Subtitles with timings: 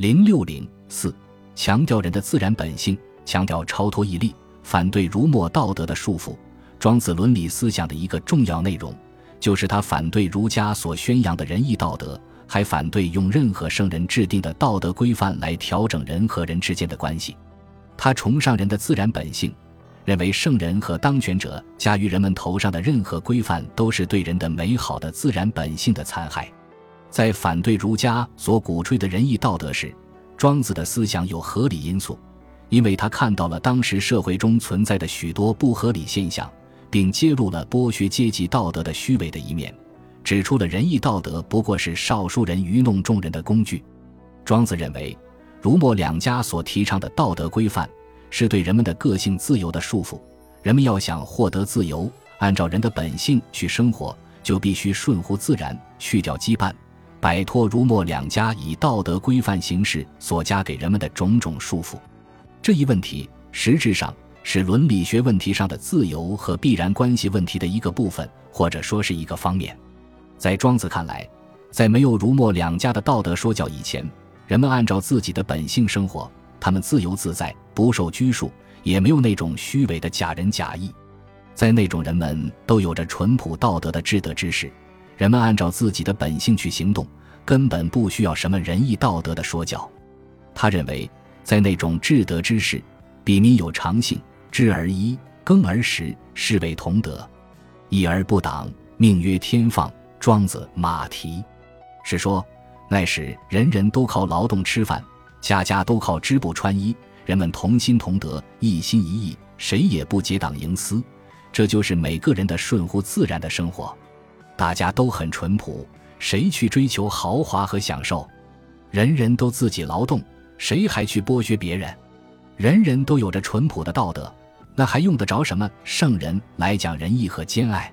[0.00, 1.14] 零六零四，
[1.54, 6.34] 强调人的自然本性，强调超脱毅力，反对儒墨道德的束缚。
[6.78, 8.94] 庄子伦理思想的一个重要内容，
[9.38, 17.36] 就是他反对儒家所宣扬的仁义道德，还反对用任何圣人制定的道德规范来调整人和人之间的关系。
[17.94, 19.54] 他崇尚人的自然本性，
[20.06, 26.50] 认为圣人和当权者加于人们头上的任何规范，都是对人的美好的自然本性的残害。
[27.10, 29.94] 在反对儒家所鼓吹的仁义道德时，
[30.36, 32.18] 庄子的思想有合理因素，
[32.68, 36.50] 因为他看到了当时社会中存在的许多不合理现象，
[36.88, 39.74] 并揭露了剥削阶级道德的虚伪的一面，
[40.22, 43.84] 指出了仁义道德不过是少数人愚弄众人的工具。
[44.44, 45.16] 庄子认为，
[45.60, 47.88] 儒墨两家所提倡的道德规范
[48.30, 50.18] 是对人们的个性自由的束缚，
[50.62, 56.72] 人们要想获得自由，按照人的本性去生活，就必须顺乎自然，去掉羁绊。
[57.20, 61.96] 摆脱儒墨两家以道德规范形式所加给人们的种种束缚，
[62.62, 69.76] 这一问题实质上是伦理学问题上的自由和必然关系问题的一个部分，或者说是一个方面。
[70.38, 71.28] 在庄子看来，
[71.70, 74.08] 在没有儒墨两家的道德说教以前，
[74.46, 78.50] 人们按照自己的本性生活，他们自由自在，不受拘束，
[78.82, 80.90] 也没有那种虚伪的假仁假义。
[81.54, 84.72] 在那种人们都有着淳朴道德的至德之时。
[85.20, 87.06] 人们按照自己的本性去行动，
[87.44, 89.86] 根本不需要什么仁义道德的说教。
[90.54, 91.10] 他认为，
[91.44, 92.82] 在那种至德之事，
[93.22, 94.18] 比民有常性，
[94.50, 97.28] 知而一，耕而食，是谓同德。
[97.90, 99.92] 义而不党，命曰天放。
[100.18, 101.28] 庄子《马蹄》
[102.02, 102.42] 是说，
[102.88, 105.04] 那时人人都靠劳动吃饭，
[105.38, 106.96] 家家都靠织布穿衣，
[107.26, 111.02] 人们同心同德，一心一意，谁也不结党营私，
[111.52, 113.94] 这就是每个人的顺乎自然的生活。
[114.60, 118.28] 大家都很淳朴，谁去追求豪华和享受？
[118.90, 120.22] 人人都自己劳动，
[120.58, 121.96] 谁还去剥削别人？
[122.58, 124.30] 人人都有着淳朴的道德，
[124.74, 127.90] 那还用得着什么圣人来讲仁义和兼爱？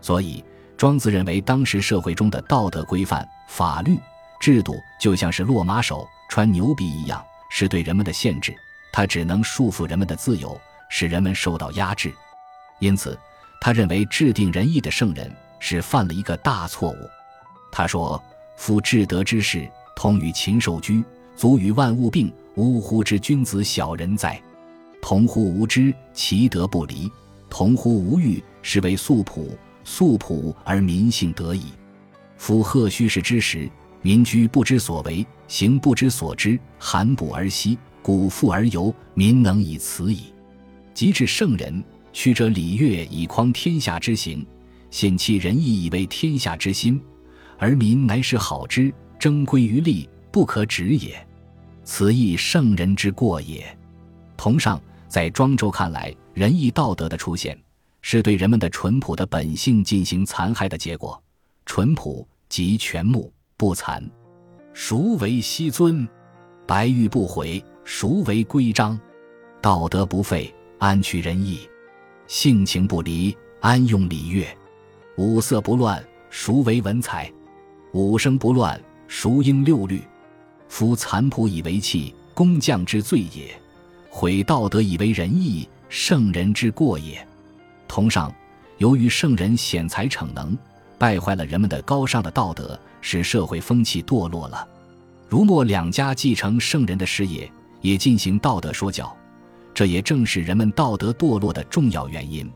[0.00, 0.42] 所以，
[0.78, 3.98] 庄子认为，当时社会中的道德规范、法律
[4.40, 8.56] 制度，就像是落马手穿牛皮一样，是对人们的限制，
[8.94, 10.58] 它只能束缚人们的自由，
[10.88, 12.10] 使人们受到压制。
[12.78, 13.18] 因此，
[13.60, 15.30] 他认为制定仁义的圣人。
[15.58, 17.10] 是犯了一个大错误。
[17.70, 18.22] 他说
[18.56, 21.04] ：“夫至德之士，通与禽兽居，
[21.36, 24.40] 足与万物并，呜呼之君子小人哉！
[25.00, 27.10] 同乎无知，其德不离；
[27.48, 29.56] 同乎无欲，是为素朴。
[29.84, 31.66] 素朴而民性得矣。
[32.36, 33.70] 夫贺虚实之时，
[34.02, 40.24] 民居不知所为，行不知所知，寒补而息，古复而游，民能以此矣。
[40.92, 41.82] 及至圣人，
[42.12, 44.46] 曲者礼乐以匡天下之行。”
[44.90, 47.00] 显其仁义以为天下之心，
[47.58, 51.26] 而民乃使好之，争归于利，不可止也。
[51.84, 53.76] 此亦圣人之过也。
[54.36, 57.58] 同上，在庄周看来，仁义道德的出现，
[58.02, 61.22] 是对人们的淳朴的本性进行残害的结果。
[61.66, 64.02] 淳朴即全木不残，
[64.72, 66.08] 孰为西尊？
[66.66, 68.98] 白玉不毁，孰为规章？
[69.60, 71.68] 道德不废，安取仁义？
[72.26, 74.46] 性情不离，安用礼乐？
[75.18, 77.28] 五色不乱，孰为文采？
[77.92, 80.00] 五声不乱，孰应六律？
[80.68, 83.48] 夫残朴以为器，工匠之罪也；
[84.08, 87.26] 毁道德以为仁义，圣人之过也。
[87.88, 88.32] 同上，
[88.76, 90.56] 由于圣人显才逞能，
[90.98, 94.68] 败坏了人们的高尚的道德，使社会风气堕落了。
[95.28, 97.50] 儒墨两家继承圣人的事业，
[97.80, 99.12] 也进行道德说教，
[99.74, 102.48] 这也正是人们道德堕落的重要原因。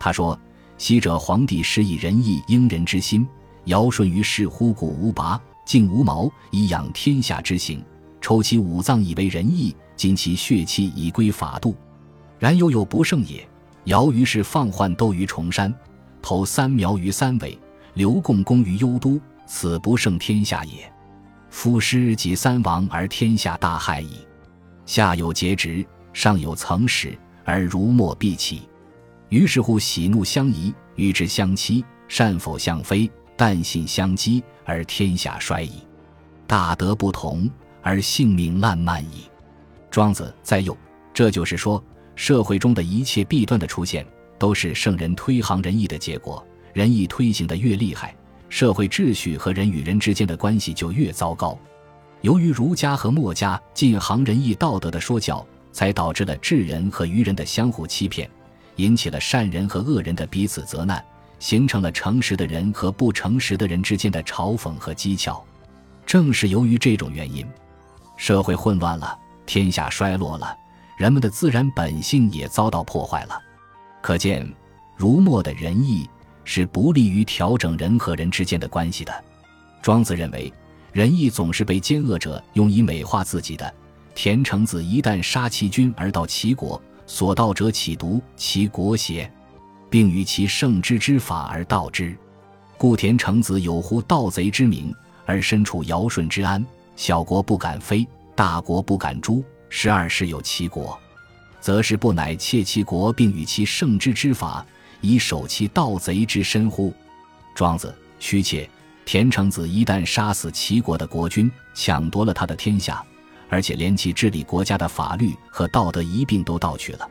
[0.00, 0.36] 他说。
[0.78, 3.26] 昔者皇帝施以仁义应人之心，
[3.66, 7.84] 尧舜于是乎古无拔，敬无毛，以养天下之行，
[8.20, 11.76] 抽其五脏以为仁义，今其血气以归法度。
[12.38, 13.48] 然犹有不胜也。
[13.86, 15.74] 尧于是放患斗于崇山，
[16.20, 17.58] 投三苗于三尾，
[17.94, 20.92] 刘共攻于幽都，此不胜天下也。
[21.50, 24.18] 夫师及三王而天下大害矣。
[24.86, 28.62] 下有节直，上有曾始，而儒墨必起。
[29.32, 35.70] 于是乎，喜怒相宜，与之相欺，善否相非，淡信相讥，而天下衰矣。
[36.46, 37.50] 大德不同，
[37.80, 39.30] 而性命烂漫矣。
[39.90, 40.76] 庄子在右，
[41.14, 41.82] 这就是说，
[42.14, 44.06] 社会中的一切弊端的出现，
[44.38, 46.46] 都是圣人推行仁义的结果。
[46.74, 48.14] 仁义推行的越厉害，
[48.50, 51.58] 社会秩序和人与人之间的关系就越糟糕。
[52.20, 55.42] 由于儒家和墨家进行仁义道德的说教，
[55.72, 58.30] 才导致了智人和愚人的相互欺骗。
[58.76, 61.04] 引起了善人和恶人的彼此责难，
[61.38, 65.42] 形成了诚实的人和不诚实的人之间的嘲讽和讥诮。
[66.04, 67.46] 正是由于这种原因，
[68.16, 70.56] 社会混乱了，天下衰落了，
[70.96, 73.40] 人们的自然本性也遭到破坏了。
[74.00, 74.46] 可见，
[74.96, 76.08] 儒墨的仁义
[76.44, 79.24] 是不利于调整人和人之间的关系的。
[79.80, 80.52] 庄子认为，
[80.92, 83.72] 仁义总是被奸恶者用以美化自己的。
[84.14, 86.80] 田成子一旦杀其君而到齐国，
[87.12, 89.30] 所盗者岂独其国邪？
[89.90, 92.16] 并与其圣之之法而盗之。
[92.78, 94.90] 故田成子有乎盗贼之名，
[95.26, 96.64] 而身处尧舜之安。
[96.96, 99.44] 小国不敢非，大国不敢诛。
[99.68, 100.98] 十二世有其国，
[101.60, 104.64] 则是不乃窃其国，并与其圣之之法，
[105.02, 106.94] 以守其盗贼之身乎？
[107.54, 108.66] 庄子，虚切。
[109.04, 113.04] 田成子一旦杀死齐国的国君，抢夺了他的天下，
[113.52, 117.06] 而且连其治理国家的法律和道德一并都盗取了，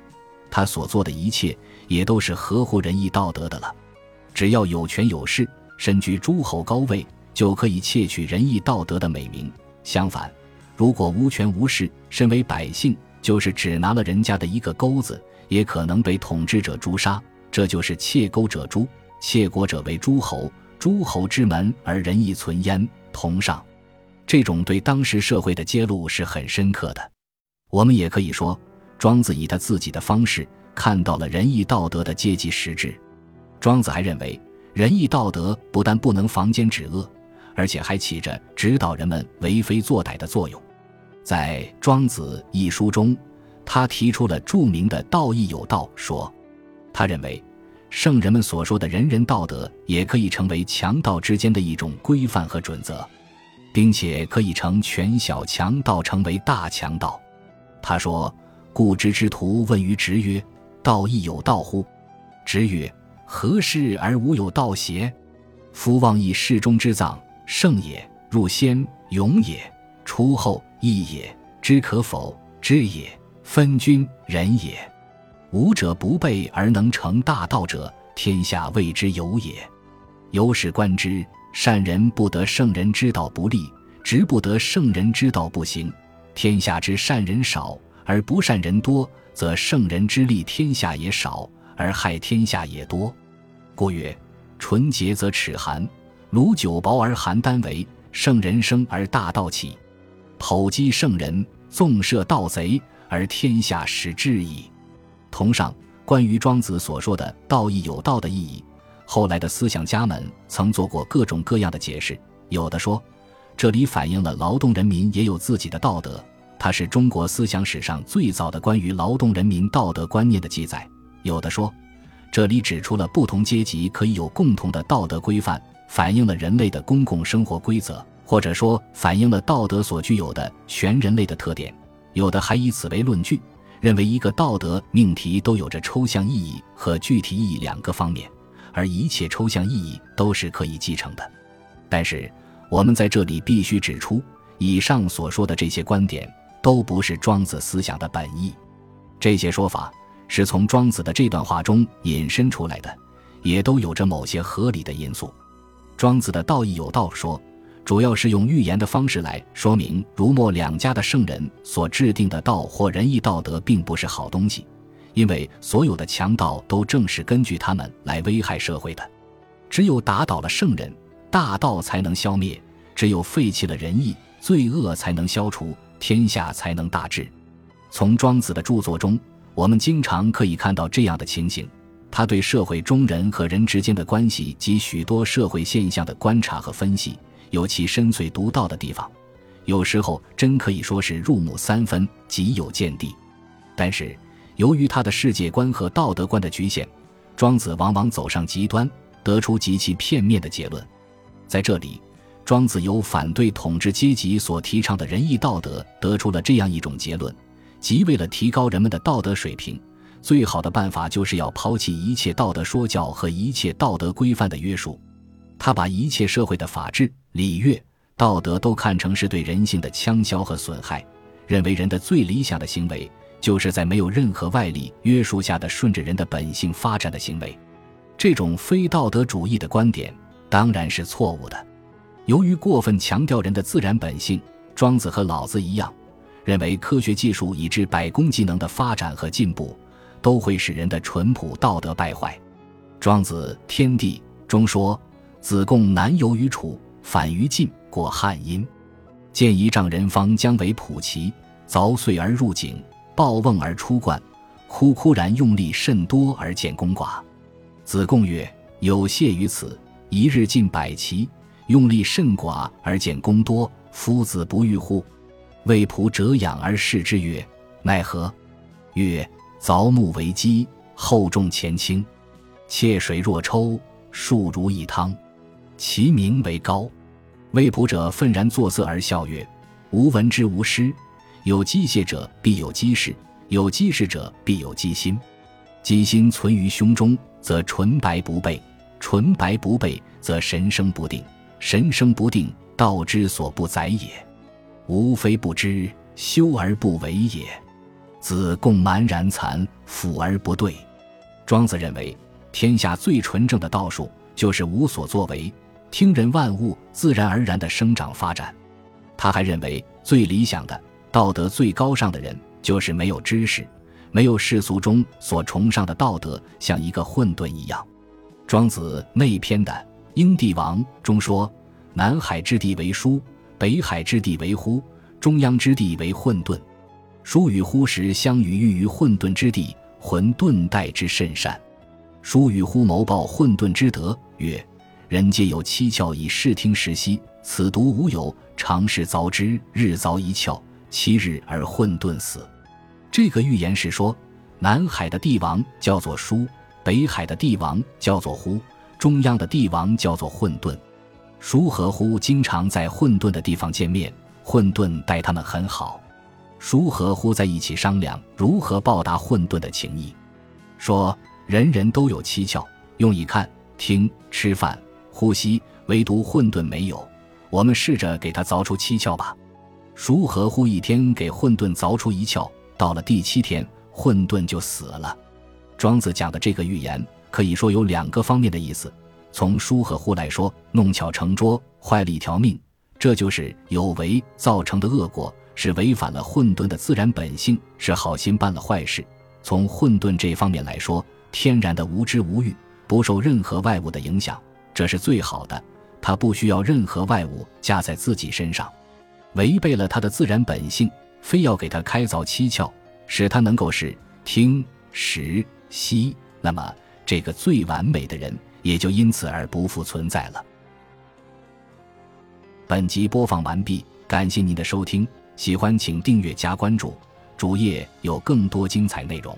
[0.49, 1.55] 他所做的一切
[1.88, 3.71] 也都是合乎仁义道德的了。
[4.33, 5.47] 只要有权有势。
[5.77, 7.03] 身居诸侯高位，
[7.33, 9.51] 就可以窃取仁义道德的美名。
[9.83, 10.31] 相反，
[10.75, 17.19] 如果无权无势，身为百姓，就是只拿了人家的一个钩子，也可能被统治者诛杀。
[17.51, 18.87] 这就是窃钩者诛，
[19.19, 22.87] 窃国者为诸侯，诸侯之门而仁义存焉。
[23.11, 23.63] 同上，
[24.31, 27.12] 这种对当时社会的揭露是很深刻的。
[27.69, 28.57] 我们也可以说，
[28.98, 32.98] 庄子以他自己的方式看到了仁义道德的阶级实质。
[33.60, 34.39] 庄子还认为。
[34.74, 37.06] 仁义道德不但不能防奸止恶，
[37.56, 40.63] 而且还起着指导人们为非作歹的作用。
[41.25, 43.13] 在《庄子》一书中，
[43.66, 46.33] 他提出了著名的“道义有道”说。
[46.94, 47.44] 他认为，
[47.89, 53.06] 圣人们所说的仁人道德，也可以成为强盗之间的一种规范和准则，
[53.73, 57.19] 并且可以成全小强盗成为大强盗。
[57.81, 58.33] 他说
[58.73, 60.44] ：“故知之徒问于直曰
[60.83, 61.85] ：‘道亦有道乎？’
[62.45, 62.91] 直曰。”
[63.33, 65.09] 何事而无有道邪？
[65.71, 69.56] 夫妄以世中之藏，圣也；入先勇也；
[70.03, 71.33] 出后义也。
[71.62, 72.38] 知可否？
[72.59, 73.09] 知也。
[73.41, 74.77] 分君仁也。
[75.51, 79.53] 武者不备而能成大道者，天下谓之有也。
[80.31, 83.71] 由是观之，善人不得圣人之道不立，
[84.03, 85.92] 直不得圣人之道不行。
[86.33, 93.13] 天下之善人少而不善人多，则圣人之利天下也少，而害天下也多。
[93.75, 94.18] 故曰：
[94.57, 95.88] 纯洁则齿寒，
[96.30, 97.86] 鲁酒薄而邯郸为。
[98.13, 99.77] 圣人生而大道起，
[100.38, 104.69] 剖击圣人，纵摄盗贼，而天下始治矣。
[105.31, 105.74] 同上，
[106.04, 108.62] 关于庄子所说的“道义有道”的意义，
[109.13, 112.17] 后来的思想家们曾做过各种各样的解释。
[112.47, 113.03] 有的说，
[113.57, 116.23] 这里反映了劳动人民也有自己的道德，
[116.57, 120.87] 它是中国思想史上最早的关于劳动人民道德观念的记载。
[121.23, 121.69] 有的说。
[122.31, 131.75] 这里指出了不同阶级可以有共同的道德规范，反映了人类的公共生活规则，或者说反映了道德所具有的全人类的特点。
[132.13, 133.41] 有的还以此为论据，
[133.81, 138.31] 认为一个道德命题都有着抽象意义和具体意义两个方面，
[138.73, 141.31] 而一切抽象意义都是可以继承的。
[141.89, 142.31] 但是
[142.69, 144.21] 我们在这里必须指出，
[144.57, 146.31] 以上所说的这些观点
[146.62, 148.53] 都不是庄子思想的本意，
[149.19, 149.91] 这些说法。
[150.33, 152.97] 是从庄子的这段话中引申出来的，
[153.41, 155.29] 也都有着某些合理的因素。
[155.97, 157.38] 庄子的“道义有道”说，
[157.83, 164.66] 主要是用寓言的方式来说明儒墨两家的圣人所制定的道或仁义道德并不是好东西，
[165.13, 169.09] 因为所有的强盗都正是根据他们来危害社会的。
[169.69, 170.94] 只有打倒了圣人，
[171.30, 172.59] 大道才能消灭；
[172.95, 177.27] 只有废弃了仁义，罪恶才能消除，天下才能大治。
[177.89, 179.19] 从庄子的著作中。
[179.53, 181.68] 我们经常可以看到这样的情形：
[182.09, 189.11] 他对社会中人和人之间的关系及许多社会现象的观察和分析，有其深邃独到的地方。
[189.65, 193.13] 有时候真可以说是入木三分，极有见地。
[193.75, 194.18] 但是，
[194.61, 196.87] 由于他的世界观和道德观的局限，
[197.35, 198.87] 庄子往往走上极端，
[199.23, 200.87] 得出极其片面的结论。
[201.47, 201.99] 在这里，
[202.45, 207.35] 庄子由反对统治阶级所提倡的仁义道德，得出了这样一种结论。
[207.80, 209.81] 即为了提高人们的道德水平，
[210.21, 215.01] 最好的办法就是要抛弃一切道德说教和一切道德规范的约束。
[215.57, 217.83] 他把一切社会的法治、礼乐、
[218.15, 221.03] 道德都看成是对人性的枪销和损害，
[221.47, 223.09] 认为人的最理想的行为
[223.42, 227.57] 就是在没有任何外力约束下的顺着人的本性发展的行为。
[228.18, 230.14] 这种非道德主义的观点
[230.48, 231.68] 当然是错误的。
[232.28, 234.40] 由于过分强调人的自然本性，
[234.76, 235.92] 庄子和老子一样。
[236.44, 239.78] 认为科学技术以致百工技能的发展和进步，
[240.24, 242.40] 都会使人的淳朴道德败坏。
[243.00, 245.00] 庄子《天地》中说
[245.40, 248.66] ：“子贡南游于楚，反于晋，过汉阴。”
[249.31, 251.31] 见一丈人方将为普其，
[251.68, 252.83] 凿碎而入井，
[253.21, 254.19] 抱瓮而出灌，
[254.68, 257.19] 枯枯然用力甚多而见功寡。
[257.85, 258.51] 子贡曰
[258.81, 261.30] ：“有谢于此，一日进百骑，
[261.68, 265.06] 用力甚寡而见功多，夫子不欲乎？”
[265.66, 267.47] 魏仆折仰而视之曰
[267.83, 268.33] ：“奈何？”
[268.95, 269.30] 曰
[269.61, 272.04] ：“凿木为基，厚重前倾，
[272.68, 275.16] 切水若抽，数如一汤，
[275.78, 276.90] 其名为高。”
[277.54, 279.47] 魏仆者愤然作色而笑曰
[279.94, 280.92] ：“吾闻之无师。
[281.44, 283.16] 有机械者必有机事，
[283.48, 285.19] 有机事者必有机心。
[285.81, 288.60] 机心存于胸中，则纯白不备；
[289.00, 291.24] 纯白不备，则神生不定。
[291.60, 294.10] 神生不定，道之所不载也。
[294.88, 297.45] 吾非不知，修而不为也。
[298.19, 300.76] 子贡蛮然惭，腐而不对。”
[301.45, 302.16] 庄子认为，
[302.52, 305.52] 天下最纯正的道术就是无所作为。
[305.90, 308.56] 听人万物自然而然的生长发展，
[309.18, 313.68] 他还认为最理想的、道德最高尚的人，就是没有知识、
[314.11, 317.85] 没有世俗中所崇尚的道德，像一个混沌一样。
[318.47, 319.71] 庄子内篇的
[320.13, 321.51] 《英帝王》中说
[321.94, 323.21] ：“南海之地为书，
[323.57, 324.81] 北海之地为乎，
[325.19, 326.59] 中央之地为混沌。
[327.23, 331.59] 书与乎时相与喻于混沌之地，混沌待之甚善。
[332.21, 334.65] 书与乎谋报混沌之德，曰。”
[335.09, 338.33] 人皆有七窍以视听时息，此独无有。
[338.56, 340.57] 常是凿之，日凿一窍，
[340.92, 342.48] 七日而混沌死。
[343.10, 344.16] 这个预言是说，
[344.60, 346.45] 南海的帝王叫做书，
[346.83, 348.60] 北海的帝王叫做呼，
[349.00, 350.78] 中央的帝王叫做混沌。
[351.40, 356.00] 书和呼经常在混沌的地方见面，混沌待他们很好。
[356.60, 360.14] 书和呼在一起商量如何报答混沌的情谊，
[360.78, 361.18] 说
[361.48, 362.64] 人人都有七窍，
[362.98, 364.80] 用以看、听、吃饭。
[365.12, 367.06] 呼吸，唯独混沌没有。
[367.50, 369.36] 我们试着给他凿出七窍吧。
[370.01, 375.15] 孰和乎一天给混沌凿出一窍，到了第七天，混沌就死了。
[375.77, 378.91] 庄子讲的这个寓言，可以说有两个方面的意思。
[379.31, 382.59] 从孰和乎来说，弄巧成拙，坏了一条命，
[382.97, 389.05] 这就是有为造成的恶果，是违反了混沌的自然本性，是好心办了坏事。
[389.43, 392.55] 从混沌这方面来说，天然的无知无欲，
[392.87, 394.41] 不受任何外物的影响。
[394.73, 395.63] 这是最好的，
[396.01, 398.67] 他不需要任何外物加在自己身上，
[399.33, 400.90] 违背了他的自然本性，
[401.21, 402.71] 非要给他开凿七窍，
[403.07, 406.73] 使他能够是听、识、吸，那么
[407.06, 410.44] 这个最完美的人也就因此而不复存在了。
[412.68, 416.95] 本集播放完毕，感谢您的收听，喜欢请订阅加关注，
[417.35, 419.38] 主页有更多精彩内容。